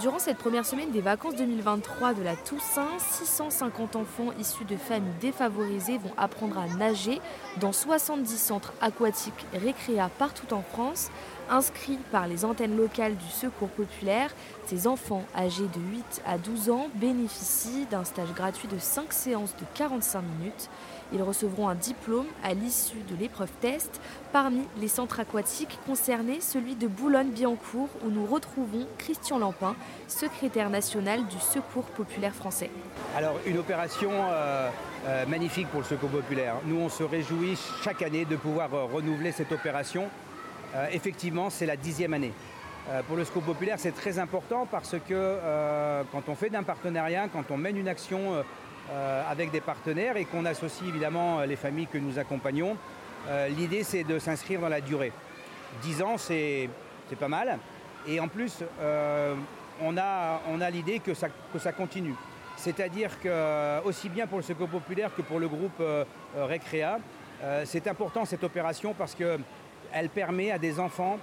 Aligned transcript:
Durant 0.00 0.20
cette 0.20 0.38
première 0.38 0.64
semaine 0.64 0.92
des 0.92 1.00
vacances 1.00 1.34
2023 1.34 2.14
de 2.14 2.22
la 2.22 2.36
Toussaint, 2.36 2.86
650 3.00 3.96
enfants 3.96 4.30
issus 4.38 4.64
de 4.64 4.76
familles 4.76 5.10
défavorisées 5.20 5.98
vont 5.98 6.12
apprendre 6.16 6.56
à 6.56 6.68
nager 6.68 7.20
dans 7.56 7.72
70 7.72 8.38
centres 8.38 8.72
aquatiques 8.80 9.46
récréa 9.52 10.08
partout 10.16 10.54
en 10.54 10.62
France. 10.62 11.10
Inscrits 11.50 11.98
par 12.12 12.26
les 12.26 12.44
antennes 12.44 12.76
locales 12.76 13.16
du 13.16 13.30
Secours 13.30 13.70
populaire, 13.70 14.30
ces 14.66 14.86
enfants 14.86 15.24
âgés 15.34 15.64
de 15.64 15.80
8 15.92 16.22
à 16.26 16.36
12 16.36 16.70
ans 16.70 16.88
bénéficient 16.94 17.86
d'un 17.90 18.04
stage 18.04 18.32
gratuit 18.34 18.68
de 18.68 18.78
5 18.78 19.12
séances 19.12 19.54
de 19.56 19.64
45 19.74 20.22
minutes. 20.22 20.68
Ils 21.12 21.22
recevront 21.22 21.68
un 21.68 21.74
diplôme 21.74 22.26
à 22.44 22.52
l'issue 22.52 23.02
de 23.10 23.16
l'épreuve 23.16 23.50
test. 23.60 24.00
Parmi 24.32 24.60
les 24.78 24.88
centres 24.88 25.20
aquatiques 25.20 25.78
concernés, 25.86 26.40
celui 26.40 26.74
de 26.74 26.86
Boulogne-Billancourt, 26.86 27.88
où 28.04 28.10
nous 28.10 28.26
retrouvons 28.26 28.86
Christian 28.98 29.38
Lampin, 29.38 29.74
secrétaire 30.06 30.68
national 30.68 31.26
du 31.28 31.38
Secours 31.38 31.84
populaire 31.84 32.34
français. 32.34 32.70
Alors, 33.16 33.36
une 33.46 33.56
opération 33.56 34.10
euh, 34.12 34.68
euh, 35.06 35.24
magnifique 35.26 35.68
pour 35.68 35.80
le 35.80 35.86
Secours 35.86 36.10
populaire. 36.10 36.56
Nous, 36.66 36.78
on 36.78 36.90
se 36.90 37.04
réjouit 37.04 37.58
chaque 37.82 38.02
année 38.02 38.26
de 38.26 38.36
pouvoir 38.36 38.72
euh, 38.74 38.84
renouveler 38.84 39.32
cette 39.32 39.52
opération. 39.52 40.08
Effectivement, 40.92 41.50
c'est 41.50 41.66
la 41.66 41.76
dixième 41.76 42.14
année. 42.14 42.32
pour 43.06 43.16
le 43.16 43.24
Secours 43.24 43.42
populaire, 43.42 43.78
c'est 43.78 43.94
très 43.94 44.18
important 44.18 44.66
parce 44.70 44.96
que 45.08 45.38
quand 46.12 46.28
on 46.28 46.34
fait 46.34 46.50
d'un 46.50 46.62
partenariat, 46.62 47.28
quand 47.32 47.50
on 47.50 47.56
mène 47.56 47.76
une 47.76 47.88
action 47.88 48.42
euh, 48.90 49.22
avec 49.30 49.50
des 49.50 49.60
partenaires 49.60 50.16
et 50.16 50.24
qu'on 50.24 50.46
associe 50.46 50.88
évidemment 50.88 51.42
les 51.42 51.56
familles 51.56 51.88
que 51.88 51.98
nous 51.98 52.18
accompagnons. 52.18 52.74
Euh, 53.28 53.48
l'idée, 53.48 53.82
c'est 53.82 54.02
de 54.02 54.18
s'inscrire 54.18 54.62
dans 54.62 54.70
la 54.70 54.80
durée. 54.80 55.12
10 55.82 56.02
ans, 56.02 56.16
c'est 56.16 56.70
pas 57.20 57.28
mal. 57.28 57.58
Et 58.06 58.18
en 58.18 58.28
plus, 58.28 58.64
euh, 58.80 59.34
on 59.82 59.98
a, 59.98 60.40
on 60.48 60.62
a 60.62 60.70
l'idée 60.70 61.00
que 61.00 61.12
ça, 61.12 61.28
que 61.52 61.58
ça 61.58 61.72
continue. 61.72 62.14
C'est-à-dire 62.56 63.20
que, 63.20 63.82
aussi 63.84 64.08
bien 64.08 64.26
pour 64.26 64.38
le 64.38 64.44
Secours 64.44 64.70
populaire 64.70 65.14
que 65.14 65.20
pour 65.20 65.38
le 65.38 65.48
groupe 65.48 65.82
Recréa, 66.34 66.98
c'est 67.66 67.86
important 67.86 68.24
cette 68.24 68.42
opération 68.42 68.94
parce 68.98 69.14
qu'elle 69.92 70.08
permet 70.08 70.50
à 70.50 70.58
des 70.58 70.80
enfants 70.80 71.18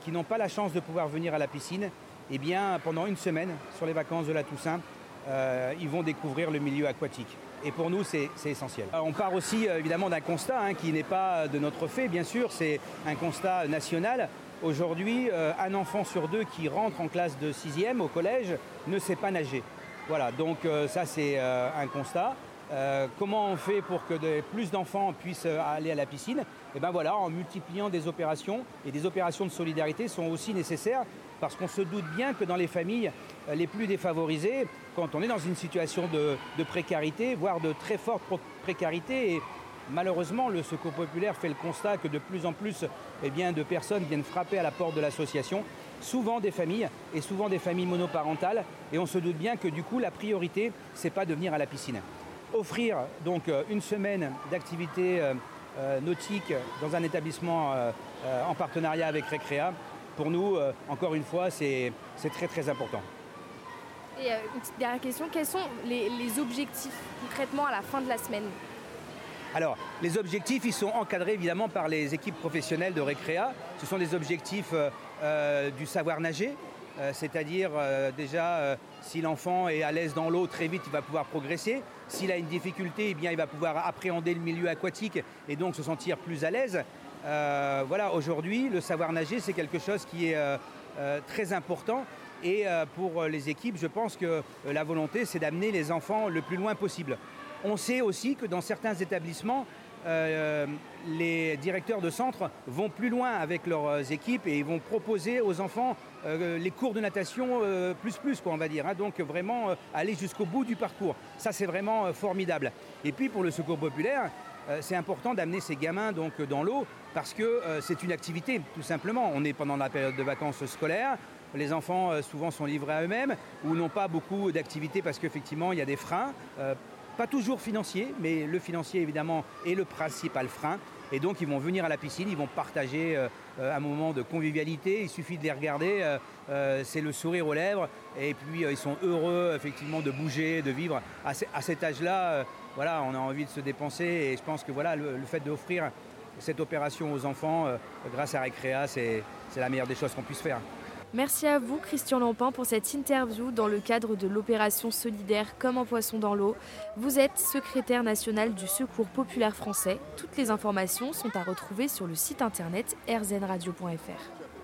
qui 0.00 0.10
n'ont 0.10 0.24
pas 0.24 0.38
la 0.38 0.48
chance 0.48 0.72
de 0.72 0.80
pouvoir 0.80 1.06
venir 1.06 1.34
à 1.34 1.38
la 1.38 1.46
piscine, 1.46 1.88
eh 2.32 2.40
pendant 2.82 3.06
une 3.06 3.16
semaine, 3.16 3.50
sur 3.76 3.86
les 3.86 3.92
vacances 3.92 4.26
de 4.26 4.32
la 4.32 4.42
Toussaint, 4.42 4.80
euh, 5.28 5.74
ils 5.80 5.88
vont 5.88 6.02
découvrir 6.02 6.50
le 6.50 6.58
milieu 6.58 6.86
aquatique. 6.86 7.36
Et 7.64 7.70
pour 7.70 7.90
nous, 7.90 8.02
c'est 8.02 8.28
essentiel. 8.44 8.86
Euh, 8.92 8.98
on 9.04 9.12
part 9.12 9.32
aussi 9.34 9.68
euh, 9.68 9.78
évidemment 9.78 10.10
d'un 10.10 10.20
constat 10.20 10.60
hein, 10.60 10.74
qui 10.74 10.92
n'est 10.92 11.04
pas 11.04 11.46
de 11.46 11.58
notre 11.58 11.86
fait, 11.86 12.08
bien 12.08 12.24
sûr, 12.24 12.50
c'est 12.50 12.80
un 13.06 13.14
constat 13.14 13.68
national. 13.68 14.28
Aujourd'hui, 14.62 15.28
un 15.58 15.74
enfant 15.74 16.04
sur 16.04 16.28
deux 16.28 16.44
qui 16.44 16.68
rentre 16.68 17.00
en 17.00 17.08
classe 17.08 17.36
de 17.40 17.50
6e 17.50 17.98
au 17.98 18.06
collège 18.06 18.54
ne 18.86 18.96
sait 19.00 19.16
pas 19.16 19.32
nager. 19.32 19.60
Voilà, 20.06 20.30
donc 20.30 20.58
ça 20.86 21.04
c'est 21.04 21.36
un 21.36 21.88
constat. 21.88 22.36
Comment 23.18 23.48
on 23.48 23.56
fait 23.56 23.82
pour 23.82 24.06
que 24.06 24.40
plus 24.52 24.70
d'enfants 24.70 25.12
puissent 25.12 25.46
aller 25.46 25.90
à 25.90 25.94
la 25.94 26.06
piscine? 26.06 26.38
Et 26.38 26.76
eh 26.76 26.80
bien 26.80 26.90
voilà, 26.90 27.14
en 27.14 27.28
multipliant 27.28 27.90
des 27.90 28.08
opérations, 28.08 28.64
et 28.86 28.90
des 28.90 29.04
opérations 29.04 29.44
de 29.44 29.50
solidarité 29.50 30.08
sont 30.08 30.30
aussi 30.30 30.54
nécessaires 30.54 31.04
parce 31.42 31.56
qu'on 31.56 31.66
se 31.66 31.82
doute 31.82 32.04
bien 32.14 32.34
que 32.34 32.44
dans 32.44 32.54
les 32.54 32.68
familles 32.68 33.10
euh, 33.48 33.56
les 33.56 33.66
plus 33.66 33.88
défavorisées, 33.88 34.68
quand 34.94 35.16
on 35.16 35.22
est 35.22 35.26
dans 35.26 35.38
une 35.38 35.56
situation 35.56 36.04
de, 36.06 36.36
précarité, 36.62 37.34
voire 37.34 37.58
de 37.58 37.72
très 37.72 37.98
forte 37.98 38.22
précarité, 38.62 39.32
et 39.34 39.42
malheureusement 39.90 40.48
le 40.48 40.62
Secours 40.62 40.92
populaire 40.92 41.34
fait 41.34 41.48
le 41.48 41.54
constat 41.54 41.96
que 41.96 42.06
de 42.06 42.18
plus 42.18 42.46
en 42.46 42.52
plus 42.52 42.84
eh 43.24 43.30
bien, 43.30 43.50
de 43.50 43.64
personnes 43.64 44.04
viennent 44.04 44.22
frapper 44.22 44.60
à 44.60 44.62
la 44.62 44.70
porte 44.70 44.94
de 44.94 45.00
l'association, 45.00 45.64
souvent 46.00 46.38
des 46.38 46.52
familles, 46.52 46.88
et 47.12 47.20
souvent 47.20 47.48
des 47.48 47.58
familles 47.58 47.86
monoparentales, 47.86 48.64
et 48.92 48.98
on 49.00 49.06
se 49.06 49.18
doute 49.18 49.36
bien 49.36 49.56
que 49.56 49.66
du 49.66 49.82
coup 49.82 49.98
la 49.98 50.12
priorité, 50.12 50.70
c'est 50.94 51.10
pas 51.10 51.26
de 51.26 51.34
venir 51.34 51.52
à 51.52 51.58
la 51.58 51.66
piscine. 51.66 52.00
Offrir 52.54 52.98
donc 53.24 53.48
euh, 53.48 53.62
une 53.70 53.80
semaine 53.80 54.30
d'activité 54.50 55.20
euh, 55.20 56.00
nautique 56.00 56.52
dans 56.80 56.94
un 56.94 57.02
établissement 57.02 57.72
en 58.46 58.54
partenariat 58.54 59.06
avec 59.06 59.24
Recrea, 59.24 59.72
pour 60.16 60.30
nous, 60.30 60.56
euh, 60.56 60.72
encore 60.88 61.14
une 61.14 61.24
fois, 61.24 61.50
c'est 61.50 61.92
très 62.32 62.46
très 62.46 62.68
important. 62.68 63.00
Et 64.20 64.30
euh, 64.30 64.36
une 64.54 64.60
petite 64.60 64.78
dernière 64.78 65.00
question, 65.00 65.26
quels 65.32 65.46
sont 65.46 65.66
les, 65.86 66.38
objectifs 66.38 66.94
concrètement 67.22 67.66
à 67.66 67.70
la 67.70 67.82
fin 67.82 68.00
de 68.00 68.08
la 68.08 68.18
semaine? 68.18 68.44
Alors, 69.54 69.76
les 70.00 70.16
objectifs, 70.16 70.64
ils 70.64 70.72
sont 70.72 70.88
encadrés 70.88 71.34
évidemment 71.34 71.68
par 71.68 71.88
les 71.88 72.14
équipes 72.14 72.36
professionnelles 72.36 72.94
de 72.94 73.00
Récréa. 73.00 73.52
Ce 73.78 73.86
sont 73.86 73.98
des 73.98 74.14
objectifs 74.14 74.72
euh, 75.22 75.70
du 75.70 75.84
savoir 75.84 76.20
nager, 76.20 76.54
c'est-à-dire 77.12 77.70
déjà 78.16 78.76
si 79.00 79.20
l'enfant 79.20 79.68
est 79.68 79.82
à 79.82 79.92
l'aise 79.92 80.14
dans 80.14 80.30
l'eau, 80.30 80.46
très 80.46 80.68
vite 80.68 80.82
il 80.86 80.92
va 80.92 81.02
pouvoir 81.02 81.24
progresser. 81.24 81.82
S'il 82.08 82.30
a 82.30 82.36
une 82.36 82.46
difficulté, 82.46 83.10
eh 83.10 83.14
bien, 83.14 83.30
il 83.30 83.36
va 83.36 83.46
pouvoir 83.46 83.86
appréhender 83.86 84.34
le 84.34 84.40
milieu 84.40 84.68
aquatique 84.68 85.18
et 85.48 85.56
donc 85.56 85.74
se 85.74 85.82
sentir 85.82 86.18
plus 86.18 86.44
à 86.44 86.50
l'aise. 86.50 86.84
Euh, 87.24 87.84
voilà, 87.86 88.12
aujourd'hui, 88.12 88.68
le 88.68 88.80
savoir 88.80 89.12
nager, 89.12 89.40
c'est 89.40 89.52
quelque 89.52 89.78
chose 89.78 90.04
qui 90.04 90.28
est 90.28 90.36
euh, 90.36 90.56
euh, 90.98 91.20
très 91.26 91.52
important. 91.52 92.04
Et 92.44 92.64
pour 92.96 93.22
les 93.26 93.50
équipes, 93.50 93.76
je 93.80 93.86
pense 93.86 94.16
que 94.16 94.42
la 94.66 94.82
volonté, 94.82 95.24
c'est 95.24 95.38
d'amener 95.38 95.70
les 95.70 95.92
enfants 95.92 96.26
le 96.28 96.42
plus 96.42 96.56
loin 96.56 96.74
possible. 96.74 97.16
On 97.62 97.76
sait 97.76 98.00
aussi 98.00 98.34
que 98.34 98.46
dans 98.46 98.60
certains 98.60 98.94
établissements, 98.94 99.64
les 100.04 101.56
directeurs 101.58 102.00
de 102.00 102.10
centre 102.10 102.50
vont 102.66 102.88
plus 102.88 103.08
loin 103.08 103.30
avec 103.32 103.66
leurs 103.66 104.10
équipes 104.12 104.46
et 104.46 104.58
ils 104.58 104.64
vont 104.64 104.78
proposer 104.78 105.40
aux 105.40 105.60
enfants 105.60 105.96
les 106.24 106.70
cours 106.70 106.94
de 106.94 107.00
natation 107.00 107.60
plus 108.00 108.16
plus, 108.16 108.40
quoi, 108.40 108.52
on 108.52 108.56
va 108.56 108.68
dire. 108.68 108.86
Hein. 108.86 108.94
donc 108.94 109.20
vraiment 109.20 109.68
aller 109.94 110.14
jusqu'au 110.14 110.44
bout 110.44 110.64
du 110.64 110.76
parcours. 110.76 111.14
Ça, 111.38 111.52
c'est 111.52 111.66
vraiment 111.66 112.12
formidable. 112.12 112.72
Et 113.04 113.12
puis 113.12 113.28
pour 113.28 113.42
le 113.42 113.50
secours 113.50 113.78
populaire, 113.78 114.30
euh, 114.68 114.78
c'est 114.80 114.94
important 114.94 115.34
d'amener 115.34 115.60
ces 115.60 115.74
gamins 115.74 116.12
donc 116.12 116.40
dans 116.42 116.62
l'eau 116.62 116.86
parce 117.14 117.34
que 117.34 117.42
euh, 117.42 117.80
c'est 117.80 118.02
une 118.02 118.12
activité 118.12 118.60
tout 118.74 118.82
simplement. 118.82 119.32
On 119.34 119.44
est 119.44 119.52
pendant 119.52 119.76
la 119.76 119.90
période 119.90 120.16
de 120.16 120.22
vacances 120.22 120.64
scolaires. 120.66 121.18
Les 121.54 121.72
enfants 121.72 122.12
euh, 122.12 122.22
souvent 122.22 122.50
sont 122.50 122.64
livrés 122.64 122.94
à 122.94 123.02
eux-mêmes 123.02 123.36
ou 123.64 123.74
n'ont 123.74 123.88
pas 123.88 124.06
beaucoup 124.06 124.52
d'activités 124.52 125.02
parce 125.02 125.18
qu'effectivement 125.18 125.72
il 125.72 125.78
y 125.78 125.82
a 125.82 125.86
des 125.86 125.96
freins, 125.96 126.32
pas 127.16 127.26
toujours 127.26 127.60
financiers, 127.60 128.14
mais 128.20 128.46
le 128.46 128.58
financier 128.58 129.00
évidemment 129.00 129.44
est 129.66 129.74
le 129.74 129.84
principal 129.84 130.48
frein. 130.48 130.78
Et 131.12 131.20
donc 131.20 131.40
ils 131.40 131.46
vont 131.46 131.58
venir 131.58 131.84
à 131.84 131.88
la 131.88 131.98
piscine, 131.98 132.28
ils 132.30 132.36
vont 132.36 132.46
partager 132.46 133.18
un 133.60 133.80
moment 133.80 134.12
de 134.12 134.22
convivialité. 134.22 135.02
Il 135.02 135.10
suffit 135.10 135.36
de 135.36 135.42
les 135.42 135.52
regarder, 135.52 136.16
c'est 136.84 137.02
le 137.02 137.12
sourire 137.12 137.46
aux 137.46 137.52
lèvres, 137.52 137.86
et 138.18 138.32
puis 138.32 138.62
ils 138.62 138.76
sont 138.78 138.96
heureux 139.02 139.52
effectivement 139.54 140.00
de 140.00 140.10
bouger, 140.10 140.62
de 140.62 140.70
vivre. 140.70 141.02
À, 141.22 141.34
cet 141.60 141.84
âge-là, 141.84 142.46
on 142.78 143.14
a 143.14 143.18
envie 143.18 143.44
de 143.44 143.50
se 143.50 143.60
dépenser 143.60 144.04
et 144.04 144.36
je 144.36 144.42
pense 144.42 144.64
que 144.64 144.72
voilà, 144.72 144.96
le, 144.96 145.18
fait 145.26 145.40
d'offrir 145.40 145.90
cette 146.38 146.60
opération 146.60 147.12
aux 147.12 147.24
enfants 147.26 147.66
euh, 147.66 147.76
grâce 148.12 148.34
à 148.34 148.42
Recrea, 148.42 148.86
c'est 148.86 149.22
la 149.56 149.68
meilleure 149.68 149.86
des 149.86 149.94
choses 149.94 150.14
qu'on 150.14 150.22
puisse 150.22 150.40
faire. 150.40 150.58
Merci 151.14 151.46
à 151.46 151.58
vous, 151.58 151.76
Christian 151.76 152.20
Lampin, 152.20 152.52
pour 152.52 152.64
cette 152.64 152.94
interview 152.94 153.50
dans 153.50 153.68
le 153.68 153.80
cadre 153.80 154.16
de 154.16 154.26
l'opération 154.26 154.90
solidaire 154.90 155.58
Comme 155.58 155.76
un 155.76 155.84
poisson 155.84 156.18
dans 156.18 156.34
l'eau. 156.34 156.56
Vous 156.96 157.18
êtes 157.18 157.38
secrétaire 157.38 158.02
national 158.02 158.54
du 158.54 158.66
Secours 158.66 159.08
populaire 159.08 159.54
français. 159.54 159.98
Toutes 160.16 160.34
les 160.38 160.50
informations 160.50 161.12
sont 161.12 161.36
à 161.36 161.42
retrouver 161.42 161.88
sur 161.88 162.06
le 162.06 162.14
site 162.14 162.40
internet 162.40 162.96
rzenradio.fr. 163.06 164.61